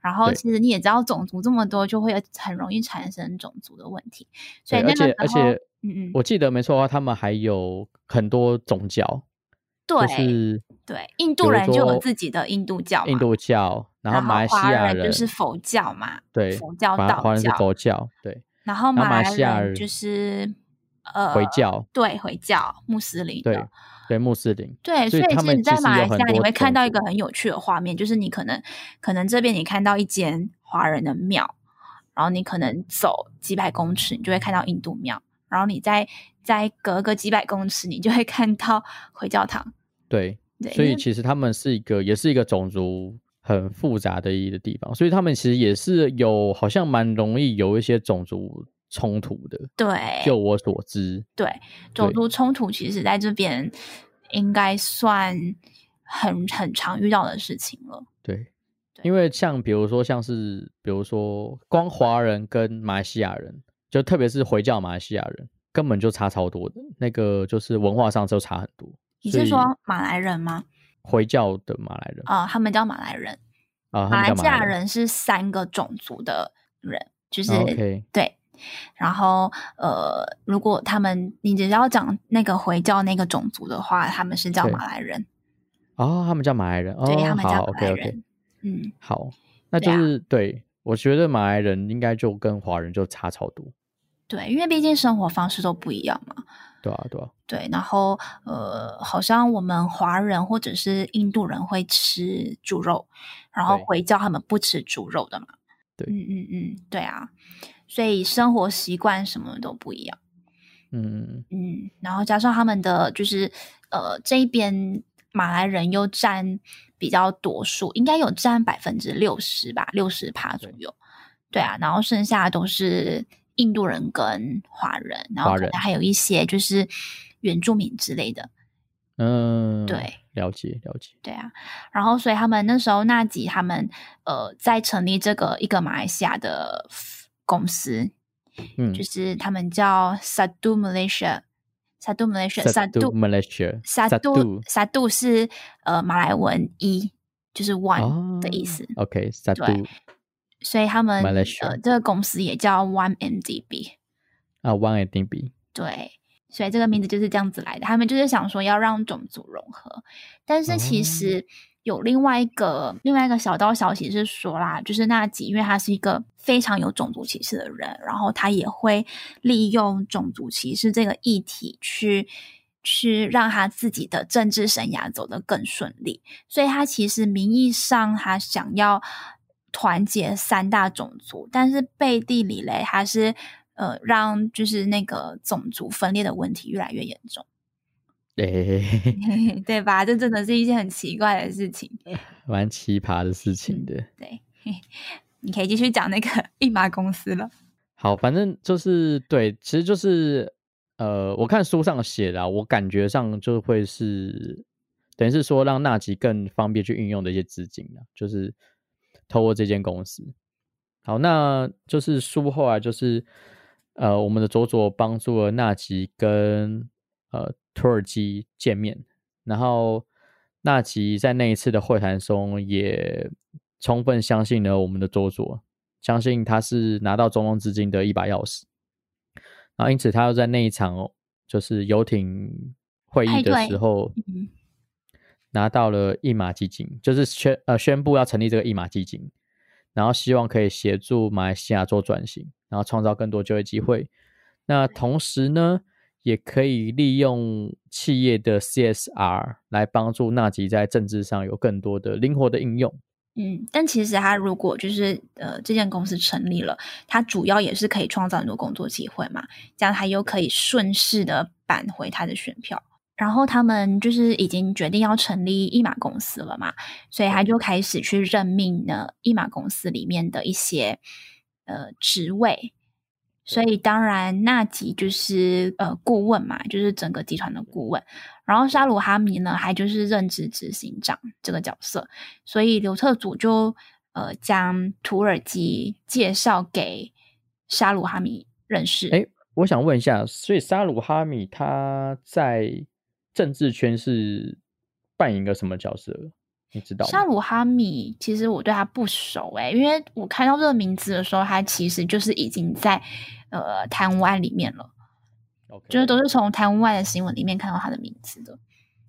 [0.01, 4.27] 然后其实你也知道，种族这么多，就会很容易产生种族的问题。
[4.64, 9.23] 所对，以那个而且而，且嗯嗯，我记得没错的话，他们还有很多宗教，
[9.87, 20.53] 对、就是对，印度人就有自己的印度教，印度教，然后马来西华亚人就是佛教嘛，对佛教、道华人是教，佛教，对然后马来人人就是
[21.14, 23.64] 呃回教，对回教穆斯林对。
[24.09, 28.61] 对穆斯林，对，所以其实你在马来西亚你会看到一个很有趣的画面，就是你可能
[29.00, 31.55] 可能这边你看到一间华人的庙，
[32.12, 36.09] 然后你可能走几百公尺，你就会看到印度庙，然后你再
[36.42, 39.72] 再隔个几百公尺，你就会看到回教堂。
[40.09, 49.59] 对，对，所以其实他们是一个，也是一个种族很复杂的一个地方，所以他们其实也是有好像蛮容易有一些种族冲突的。
[49.77, 49.88] 对
[50.25, 51.49] 就我所知，对
[51.94, 53.70] 种族冲突，其实在这边
[54.33, 55.35] 应该算
[56.03, 58.03] 很很常遇到的事情了。
[58.23, 58.46] 对
[59.03, 68.92] 因为像比如说像是比如说光华人跟马来西亚人，就特别是回教马来西亚人，根本就差超多的，那个就是文化上就差很多。
[69.22, 70.64] 你是说马来人吗？
[71.02, 73.38] 回教的马来人啊、他们叫马来人。
[73.90, 77.50] 啊，马来西亚人是三个种族的人，就是、
[78.12, 78.37] 对。
[78.94, 85.24] 然后呃，如果他们你只要讲那个回教那个种族的话，他们是叫马来人，
[85.96, 88.24] 哦，他们叫马来人，哦，对他们叫好马来，OK OK，人。
[88.62, 89.30] 嗯，好，
[89.70, 93.64] 那就是对我觉得马来人应该就跟华人就差超多，
[94.31, 96.37] 对，因为毕竟生活方式都不一样嘛。
[96.81, 103.09] 对啊，对啊，对，然后呃，好像我们华人或者是印度人会吃猪肉，
[103.53, 105.47] 然后回教他们不吃猪肉的嘛。
[105.97, 107.29] 对嗯嗯嗯，对啊，
[107.88, 110.19] 所以生活习惯什么都不一样。
[110.93, 113.51] 嗯，嗯，然后加上他们的就是
[113.90, 116.61] 呃这一边马来人又占
[116.97, 120.95] 比较多数，应该有占百分之六十吧，六十趴左右。
[121.51, 123.27] 对啊，然后剩下都是
[123.61, 126.88] 印度人跟华人，然后可能还有一些就是
[127.40, 128.49] 原住民之类的。
[129.16, 131.53] 嗯，对，了解了解，对啊，
[131.92, 133.90] 然后所以他们那时候纳吉他们
[134.25, 136.88] 呃在成立这个一个马来西亚的
[137.44, 138.11] 公司，
[138.79, 141.42] 嗯就是他们叫 Sadu Malaysia。
[142.03, 145.51] Sadu Malaysia，Sadu Malaysia，萨 Sadu 杜萨杜是
[145.85, 147.12] 呃马来文一，
[147.53, 149.87] 就是 one 哦的意思，，OK，Sadu
[150.61, 153.92] 所以他们呃这个公司也叫 One MDB，
[154.62, 156.12] 啊，One and B，对，
[156.49, 157.87] 所以这个名字就是这样子来的。
[157.87, 160.03] 他们就是想说要让种族融合，
[160.44, 161.46] 但是其哦实
[161.83, 169.07] 有另外一个、另外一个小道消息是说啦，就是纳吉，因为他是一个非常有种族歧视的人，然后他也会
[169.40, 172.29] 利用种族歧视这个议题去。
[172.83, 179.03] 去让他自己的政治生涯走得更顺利，所以他其实名义上他想要
[179.72, 183.35] 团结三大种族，但是背地里嘞，他是
[183.74, 187.44] 呃让就是那个种族分裂的问题越来越严重，
[188.37, 188.83] 诶，
[189.66, 190.04] 对吧？
[190.04, 191.90] 这真的是一件很奇怪的事情。
[192.46, 193.94] 蛮奇葩的事情的。
[194.16, 194.40] 对，
[195.40, 196.28] 你可以继续讲那个
[196.59, 197.50] 一马公司了。
[197.94, 200.52] 好，反正就是对，其实就是
[200.96, 204.64] 呃，我看书上写的，我感觉上就会是
[205.16, 208.54] 等于是说让纳吉更方便去运用的一些资金啊，就是
[209.31, 210.31] 透过这间公司。
[211.03, 213.25] 好，那就是书后来就是
[213.95, 216.87] 呃，我们的佐佐帮助了纳吉跟
[217.31, 219.03] 呃土耳其见面，
[219.45, 220.05] 然后
[220.61, 223.31] 纳吉在那一次的会谈中也。
[223.83, 225.62] 充分相信了我们的佐佐，
[226.03, 228.64] 相信他是拿到中东资金的一把钥匙，
[229.75, 231.11] 然后因此他又在那一场
[231.49, 232.75] 就是游艇
[233.07, 234.12] 会议的时候，
[235.52, 239.30] 拿到了一马基金，就是宣呃宣布要成立这个一马基金，
[239.92, 244.08] 然后希望可以协助马来西亚做转型，然后创造更多就业机会。
[244.66, 245.80] 那同时呢，
[246.22, 252.94] 也可以利用企业的 CSR 来帮助纳吉在政治上有更多的灵活的应用。
[253.34, 259.44] 嗯，但其实他如果就是呃，这间公司成立了，他主要也是可以创造很多工作机会嘛，
[259.76, 262.82] 这样他又可以顺势的扳回他的选票。
[263.20, 266.72] 然后他们就是已经决定要成立一马公司了嘛，
[267.11, 270.98] 所以他就开始去任命呢一马公司里面的一些
[271.66, 272.72] 呃职位。
[273.44, 278.02] 所以当然，纳吉就是呃顾问嘛，就是整个集团的顾问。
[278.46, 282.09] 然后沙鲁哈米呢，还就是任职执行长这个角色。
[282.46, 283.76] 所以刘特祖就
[284.12, 287.12] 呃将土耳其介绍给
[287.68, 289.11] 沙鲁哈米认识。
[289.11, 292.87] 哎，我想问一下，所以沙鲁哈米他在
[293.40, 294.59] 政治圈是
[295.16, 296.31] 扮演一个什么角色？
[296.72, 303.03] 你知道沙鲁哈米，其实我对他不熟哎，因为我看到这个名字的时候，他其实就是已经在
[303.48, 304.90] 呃贪污案里面了，
[305.88, 308.59] 就是都是从贪污案的新闻里面看到他的名字的。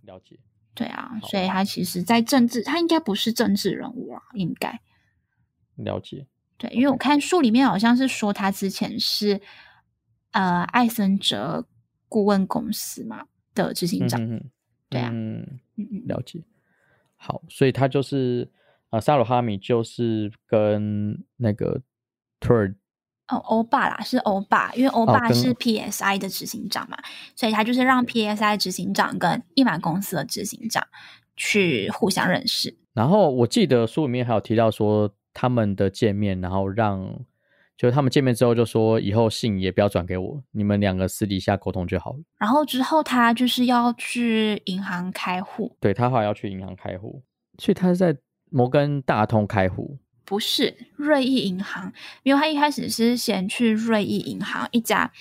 [0.03, 0.39] 了解。
[0.73, 4.79] 对啊，所以他其实，在政治，他应该不是政治人物啊，应该。
[5.75, 6.25] 了解。
[6.57, 9.41] 对，因为我看书里面好像是说他之前是
[10.31, 11.67] 呃艾森哲
[12.07, 14.19] 顾问公司嘛的执行长。
[14.89, 16.43] 对啊，嗯嗯，了解。
[17.15, 18.49] 好，所以他就是
[18.89, 21.81] 啊，萨鲁哈米就是跟那个
[22.39, 22.75] 土耳
[23.29, 26.97] 哦欧巴啦，是欧巴，因为欧巴是 PSI 的执行长嘛，
[27.35, 30.85] 所以他就是让 PSI 执行长跟一马公司的执行长
[31.37, 32.77] 去互相认识。
[32.93, 37.23] 然后我记得书里面还有提到说他们的见面，然后让。
[37.81, 42.19] 就是他们见面之后就说，以后信也不要转给我，你们两个私底下沟通就好了。
[42.37, 47.23] 然后之后他就是要去银行开户，对他好要去银行开户，
[47.57, 48.15] 所以他是在
[48.51, 51.91] 摩根大通开户，不是瑞意银行，
[52.21, 55.11] 因为他一开始是先去瑞意银行一家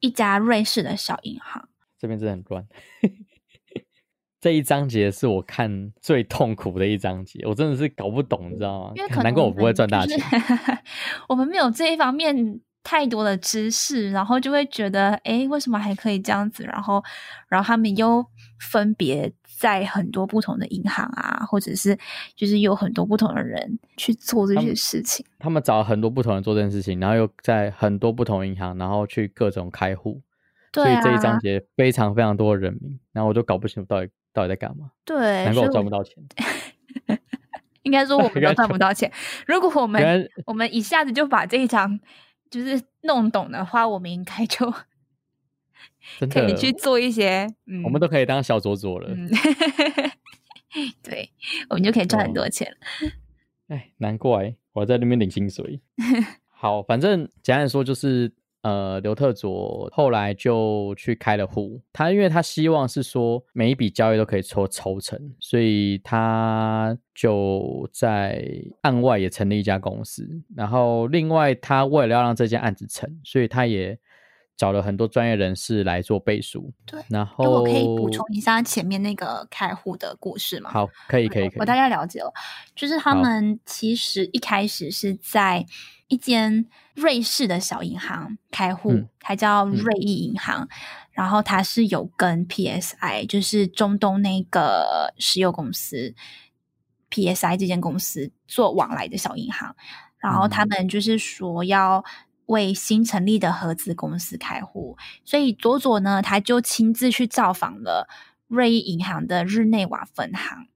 [0.00, 1.68] 一家瑞士的小银行。
[1.98, 2.66] 这边真的很乱。
[4.42, 8.92] 这一章节是我看最痛苦的一章节，我真的是搞不懂，你知道吗？
[9.22, 10.18] 难怪我不会赚大钱。
[11.30, 16.64] 我们没有这一方面太多的知识，然后就会觉得，哎，为什么还可以这样子？
[16.64, 17.00] 然后，
[17.46, 18.26] 然后他们又
[18.58, 21.96] 分别在很多不同的银行啊，或者是
[22.34, 25.24] 就是有很多不同的人去做这些事情。
[25.38, 30.20] 他们找很多不同人做这件事情，然后又在很多不同银行，然后去各种开户。
[30.74, 34.10] 所以这一章节非常非常多的人名，然后我就搞不清楚到底。
[34.32, 34.92] 到底在干嘛？
[35.04, 36.14] 对，难怪我赚不到钱。
[37.82, 39.12] 应该说我们都赚不到钱。
[39.46, 41.98] 如果我们我们一下子就把这一张
[42.48, 44.72] 就是弄懂的话，我们应该就
[46.30, 47.46] 可以去做一些。
[47.84, 49.10] 我们都可以当小左左了。
[51.02, 51.30] 对，
[51.68, 52.76] 我们就可以赚很多钱了。
[53.68, 55.80] 哎，难怪我在那边领薪水。
[56.48, 58.32] 好，反正简单说就是。
[58.62, 68.44] 呃，刘特佐后来就去开了户，他因为他希望是说每一笔交易都可以抽抽成，所以他就在
[68.82, 70.28] 案外也成立一家公司。
[70.54, 73.98] 然后另外，他为了要让这件案子成，所以他也
[74.62, 76.72] 找了很多专业人士来做背书。
[76.86, 80.70] 对，然后我可以补充一下前面那个开户的故事吗？
[80.70, 81.58] 好，可以，可以，可以。
[81.58, 82.32] 我大概了解了，
[82.76, 85.66] 就是他们其实一开始是在。
[86.08, 90.68] 一间瑞士的小银行开户，它叫瑞意银行，
[91.12, 96.14] 然后它是有跟 PSI，就是中东那个石油公司
[97.10, 99.74] PSI 这间公司做往来的小银行，
[100.18, 102.04] 然后他们就是说要
[102.46, 108.08] 为新成立的合资公司开户，所以佐佐呢，他就亲自去造访了
[108.48, 110.66] 瑞银行的日内瓦分行。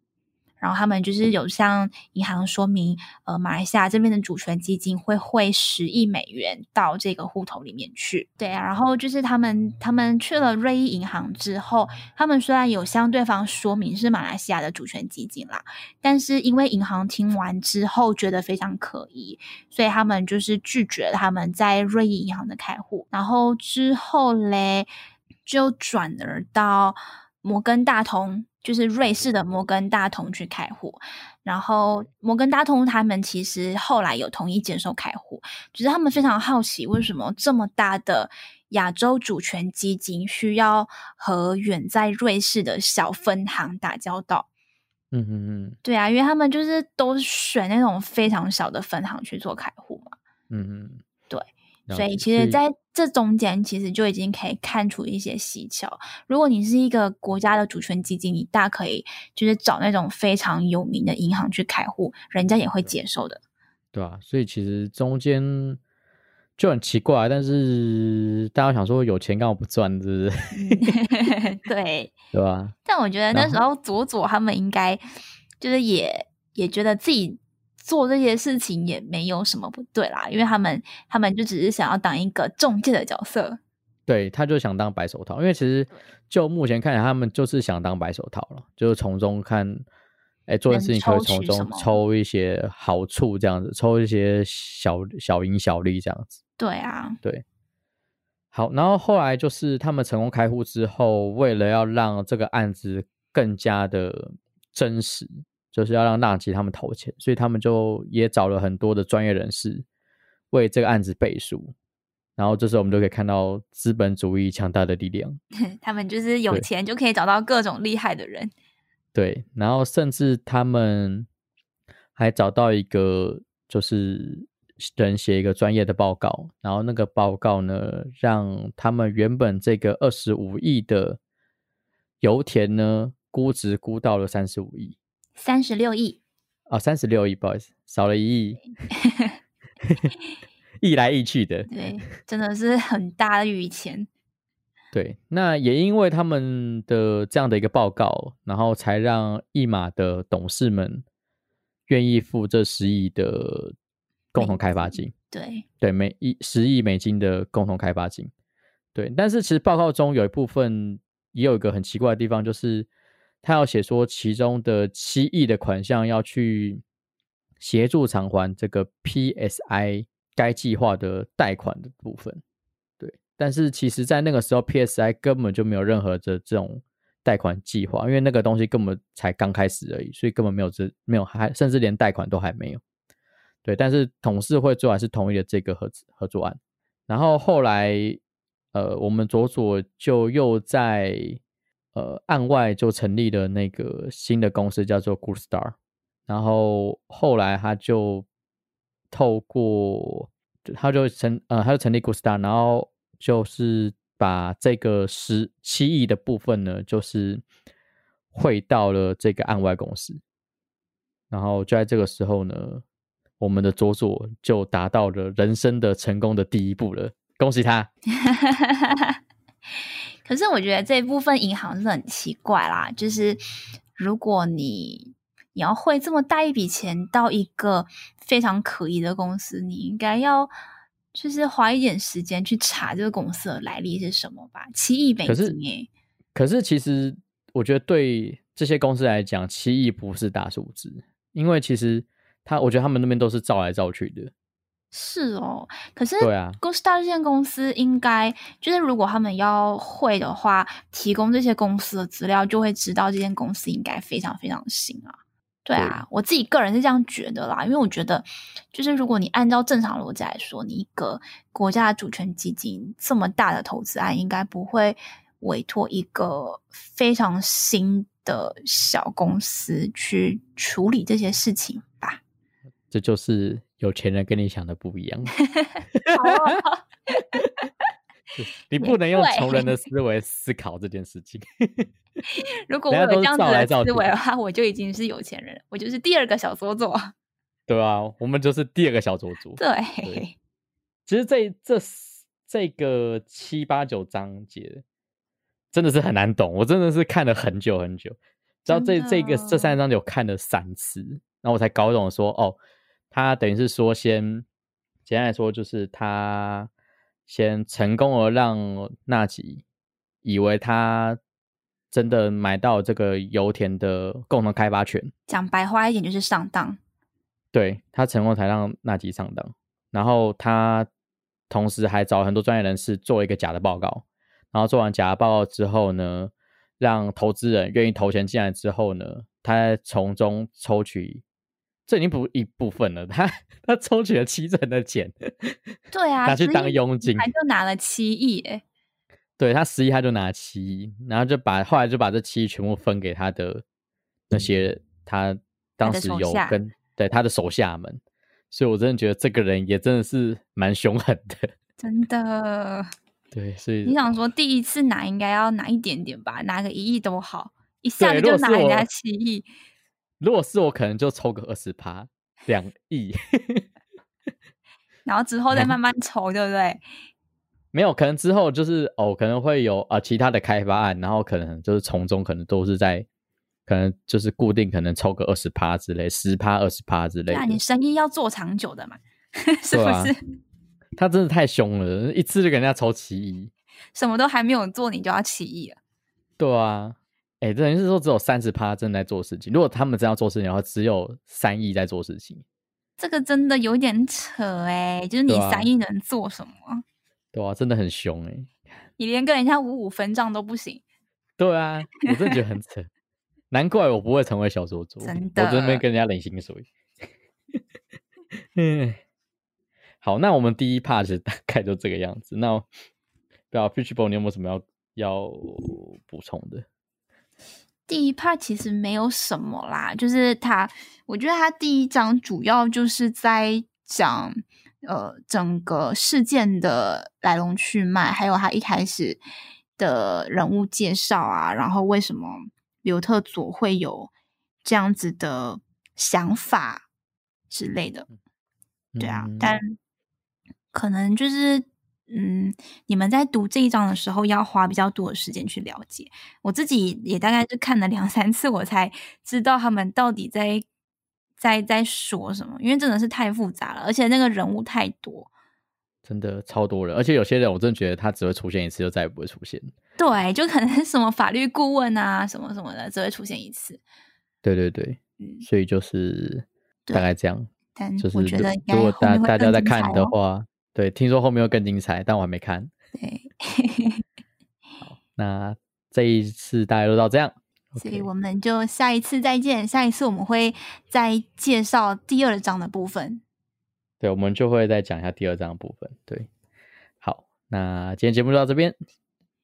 [0.66, 8.28] 然后他们就是有向银行说明，呃，马来西亚这边的主权基金会汇十亿美元到这个户头里面去。
[8.36, 15.62] 对啊，然后就是他们他们去了瑞意银行之后，他们虽然有向对方说明是马来西亚的主权基金啦，
[16.00, 19.38] 但是因为银行听完之后觉得非常可疑，
[19.70, 23.06] 所以他们就是拒绝他们在瑞意银行的开户。
[23.10, 24.88] 然后之后嘞，
[25.44, 26.96] 就转而到
[27.40, 28.44] 摩根大通。
[28.66, 30.98] 就是瑞士的摩根大通去开户，
[31.44, 35.40] 然后摩根大通他们其实后来有同意接受开户，
[35.72, 38.28] 只是他们非常好奇为什么这么大的
[38.70, 44.48] 亚洲主权基金需要和远在瑞士的小分行打交道。
[45.12, 50.18] 嗯嗯嗯，对啊，因为他们就是都选那种非常小的分行去做开户嘛。
[50.50, 50.90] 嗯嗯，
[51.28, 51.40] 对。
[51.94, 56.00] 所以其实在这中间，其实就已经可以看出一些蹊跷。
[56.26, 63.42] 如果你是一个国家的主权基金，你大可以就是找那种非常有名的银行去开户，人家也会接受的。
[63.92, 65.76] 对啊，所以其实中间
[66.56, 71.56] 就很奇怪，但是大家想说有钱干嘛不赚，是不是？
[71.68, 72.72] 对， 对吧？
[72.82, 74.98] 但我觉得那时候左左他们应该
[75.60, 77.38] 就是也也觉得自己。
[77.86, 83.60] 做这些事情也没有什么不对啦，因为他们他们就只是想要当一个中介的角色。
[84.04, 85.86] 对，他就想当白手套，因为其实
[86.28, 89.72] 就目前看来，他们就是想当白手套了，就是从中看，
[90.46, 96.42] 哎，做的事情可以从中抽一些好处，这样子，抽一些小小赢小利这样子。
[96.56, 97.44] 对啊，对。
[98.48, 104.32] 好，然后后来就是他们成功开户之后，为了要让这个案子更加的
[104.72, 105.28] 真实。
[105.76, 109.84] 就是要让纳吉他们投钱，所以他们就也找了很多的专业人士
[110.48, 111.74] 为这个案子背书。
[112.34, 115.38] 然后这时候我们就可以看到资本主义强大的力量。
[115.82, 118.50] 他们就是有钱就可以找到各种厉害的人。
[119.12, 121.26] 对，然后甚至他们
[122.14, 124.48] 还找到一个就是
[124.96, 131.18] 人写一个专业的报告，然后那个报告呢，让他们原本这个二十五亿的
[132.20, 134.96] 油田呢，估值估到了三十五亿。
[135.36, 136.22] 三十六亿
[136.70, 138.58] 哦，三十六亿，不好意思，少了一亿，
[140.80, 144.08] 亿 来亿去的， 对，真的是很大的一笔钱。
[144.90, 151.04] 对，那也因为他们的这样的一个报告，然后才让易马的董事们
[151.88, 153.74] 愿意付这十亿的
[154.32, 155.12] 共同开发金。
[155.30, 158.28] 对，对，每一十亿美金的共同开发金。
[158.92, 160.98] 对，但是其实报告中有一部分
[161.32, 162.88] 也有一个很奇怪的地方，就是。
[163.42, 166.80] 他要写说，其中的七亿的款项要去
[167.60, 172.42] 协助偿还这个 PSI 该计划的贷款的部分，
[172.98, 173.14] 对。
[173.36, 176.82] 但是其实，在那个时候，PSI 根本就没有任何的这种
[177.22, 182.80] 贷款计划，因为那个东西根本才刚开始而已，所以根本没有这没有还甚至连贷款都还没有。
[183.62, 186.58] 对，但是董事会最后还是同意了这个合合作案。
[187.06, 187.94] 然后后来，
[188.72, 191.38] 呃，我们佐佐就又在。
[191.96, 195.72] 呃，案外就成立了那个新的公司，叫做 Good Star。
[196.26, 198.22] 然后后来他就
[199.10, 200.30] 透过，
[200.74, 207.40] 他就成呃，他就成立 Good Star，然后就是把这个十七亿的部分呢，就是
[208.28, 210.20] 汇到了这个案外公司。
[211.30, 212.82] 然后就在这个时候呢，
[213.38, 217.90] 我们的佐佐就达到了人生的成功的第一步了，恭喜他！
[220.26, 223.36] 可是我觉得这部分银行是很奇怪啦，就是
[223.94, 225.14] 如果你
[225.52, 227.86] 你要汇这么大一笔钱到一个
[228.18, 230.48] 非常可疑的公司，你应该要
[231.12, 234.66] 就是花一点时间去查这个公司的来历是什么吧？
[234.74, 235.88] 七亿美金诶，
[236.34, 237.16] 可是其实
[237.54, 240.92] 我觉得对这些公司来讲，七亿不是大数字，
[241.32, 242.04] 因为其实
[242.44, 244.32] 他我觉得他们那边都是造来造去的。
[244.90, 255.12] 是哦，可是对啊，Gusta 这间公司应该就是如果他们要会的话，提供这些公司的资料，就会知道这间公司应该非常非常新啊。
[255.64, 258.22] 对啊，我自己个人是这样觉得啦，因为我觉得，
[258.72, 261.20] 就是如果你按照正常逻辑来说，你一个
[261.52, 264.96] 国家的主权基金这么大的投资案，应该不会
[265.40, 272.22] 委托一个非常新的小公司去处理这些事情吧？
[272.88, 273.60] 这就是。
[273.78, 275.22] 有钱人跟你想的不一样，
[278.70, 281.40] 你不能用穷人的思维思考这件事情。
[282.68, 286.98] 如果我有这样子的思维的话，我就已经是有钱人，我就是第二个小佐佐。
[287.66, 289.54] 对啊，我们就是第二个小佐佐。
[289.56, 289.68] 对，
[291.04, 291.78] 其实这这
[292.46, 294.82] 这个七八九章节
[295.70, 298.10] 真的是很难懂，我真的是看了很久很久。
[298.64, 301.00] 知道这真这个这三章有看了三次，
[301.42, 302.56] 然后我才搞懂说，哦，
[303.16, 304.44] 他等于是说先
[305.02, 306.68] 简单来说，就是他
[307.24, 309.64] 先成功而让纳吉
[310.20, 311.18] 以为他
[311.90, 316.76] 真的买到这个油田的共同开发权，讲白话一点就是上当。
[317.50, 319.54] 对他成功才让纳吉上当，
[319.90, 320.86] 然后他
[321.48, 324.04] 同时还找很多专业人士做一个假的报告，
[324.50, 326.28] 然后做完假的报告之后呢，
[326.76, 331.22] 让投资人愿意投钱进来之后呢，他从中抽取，
[331.86, 333.30] 这已经不一部分了，他
[333.62, 335.12] 他抽取了七成的钱，
[335.92, 338.62] 对啊，拿去当佣金，他就拿了七亿哎，
[339.38, 343.62] 对他十亿他就拿七亿，然后就把后来就把这七亿全部分给他的
[344.30, 345.36] 那些他
[345.76, 348.00] 当时有跟对他的手下们，
[348.50, 351.50] 所以我真的觉得这个人也真的是蛮凶狠的。
[351.76, 352.84] 真的。
[353.30, 359.44] 对，所以你想说第一次拿应该要拿一点点吧，拿个一亿都好，一下子就拿人家七亿，
[360.18, 362.06] 如果是我，可能就抽个二十趴，
[362.46, 363.12] 两亿
[365.04, 366.78] 然后之后再慢慢抽，对不对？
[367.70, 373.06] 没有，可能之后就是哦，可能会有啊、呃其他的开发案，然后可能就是从中可能都是在。
[373.68, 377.32] 可能就是固定，可能抽个二十趴之类，十趴、二十趴之类的。
[377.32, 378.96] 对啊，你生意要做长久的嘛，
[379.60, 380.14] 是不是？
[380.96, 383.50] 他真的太凶了，一次就给人家抽七亿。
[383.92, 385.78] 什么都还没有做，你就要起义了。
[386.36, 386.94] 对啊，
[387.40, 389.52] 哎，等于是说只有三十趴正在做事情。
[389.52, 392.42] 如果他们真要做事情的话，只有三亿在做事情，
[392.96, 396.52] 这个真的有点扯哎、就是你三亿能做什么？
[397.30, 398.34] 对啊，真的很凶哎、
[398.96, 400.80] 你连跟人家五五分账都不行，
[401.36, 402.82] 对啊，我真的觉得很扯，
[403.50, 406.66] 难怪我不会成为小说主，真我这边的跟人家领薪水。
[408.56, 408.94] 嗯，
[410.00, 412.36] 好，那我们第一 part 大概就这个样子。
[412.36, 412.64] 那不
[413.50, 414.62] 知道 Fishbowl 你有没有什么要
[414.94, 415.28] 要
[416.06, 416.64] 补充的？
[417.86, 420.68] 第一 part 其实没有什么啦，就是他，
[421.06, 424.34] 我觉得他第一章主要就是在讲
[424.88, 429.18] 呃整个事件的来龙去脉，还有他一开始
[429.78, 432.28] 的人物介绍啊，然后为什么
[432.82, 434.10] 刘特佐会有
[434.64, 435.60] 这样子的
[435.94, 436.88] 想法
[437.48, 438.08] 之类的。
[438.98, 439.60] 对啊，嗯但
[440.72, 441.64] 可能就是，
[442.08, 442.54] 嗯，
[442.86, 446.10] 你们在读这一章的时候要花比较多的时间去了解。
[446.42, 448.90] 我自己也大概是看了两三次，我才
[449.24, 450.62] 知道他们到底在
[451.36, 455.30] 在在说什么，因为真的是太复杂了，而且那个人物太多。
[456.02, 459.60] 真的超多人，而且有些人我真的觉得他只会出现一次，就再也不会出现。
[459.98, 463.80] 对，就可能什么法律顾问啊，什么什么的，只会出现一次。
[464.40, 466.46] 对对对，嗯，所以就是
[466.84, 467.44] 大概这样。
[467.74, 470.46] 但就是我觉得如果大大家在看的话，
[470.76, 472.70] 对，听说后面会更精彩，但我还没看。
[472.92, 473.22] 对，
[475.14, 475.56] 那
[475.90, 477.32] 这一次大家都到这样，
[477.80, 479.66] 所以我们就下一次再见。
[479.66, 480.54] 下一次我们会
[480.86, 483.22] 再介绍第二章的部分。
[483.98, 485.90] 对，我们就会再讲一下第二章的部分。
[486.04, 486.28] 对，
[486.98, 488.74] 好，那今天节目就到这边，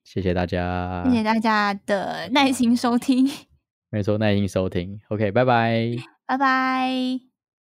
[0.05, 3.27] 谢谢大家，谢谢大家的耐心收听，
[3.89, 5.97] 没错，耐心收听，OK，拜拜。
[6.27, 7.32] 拜拜。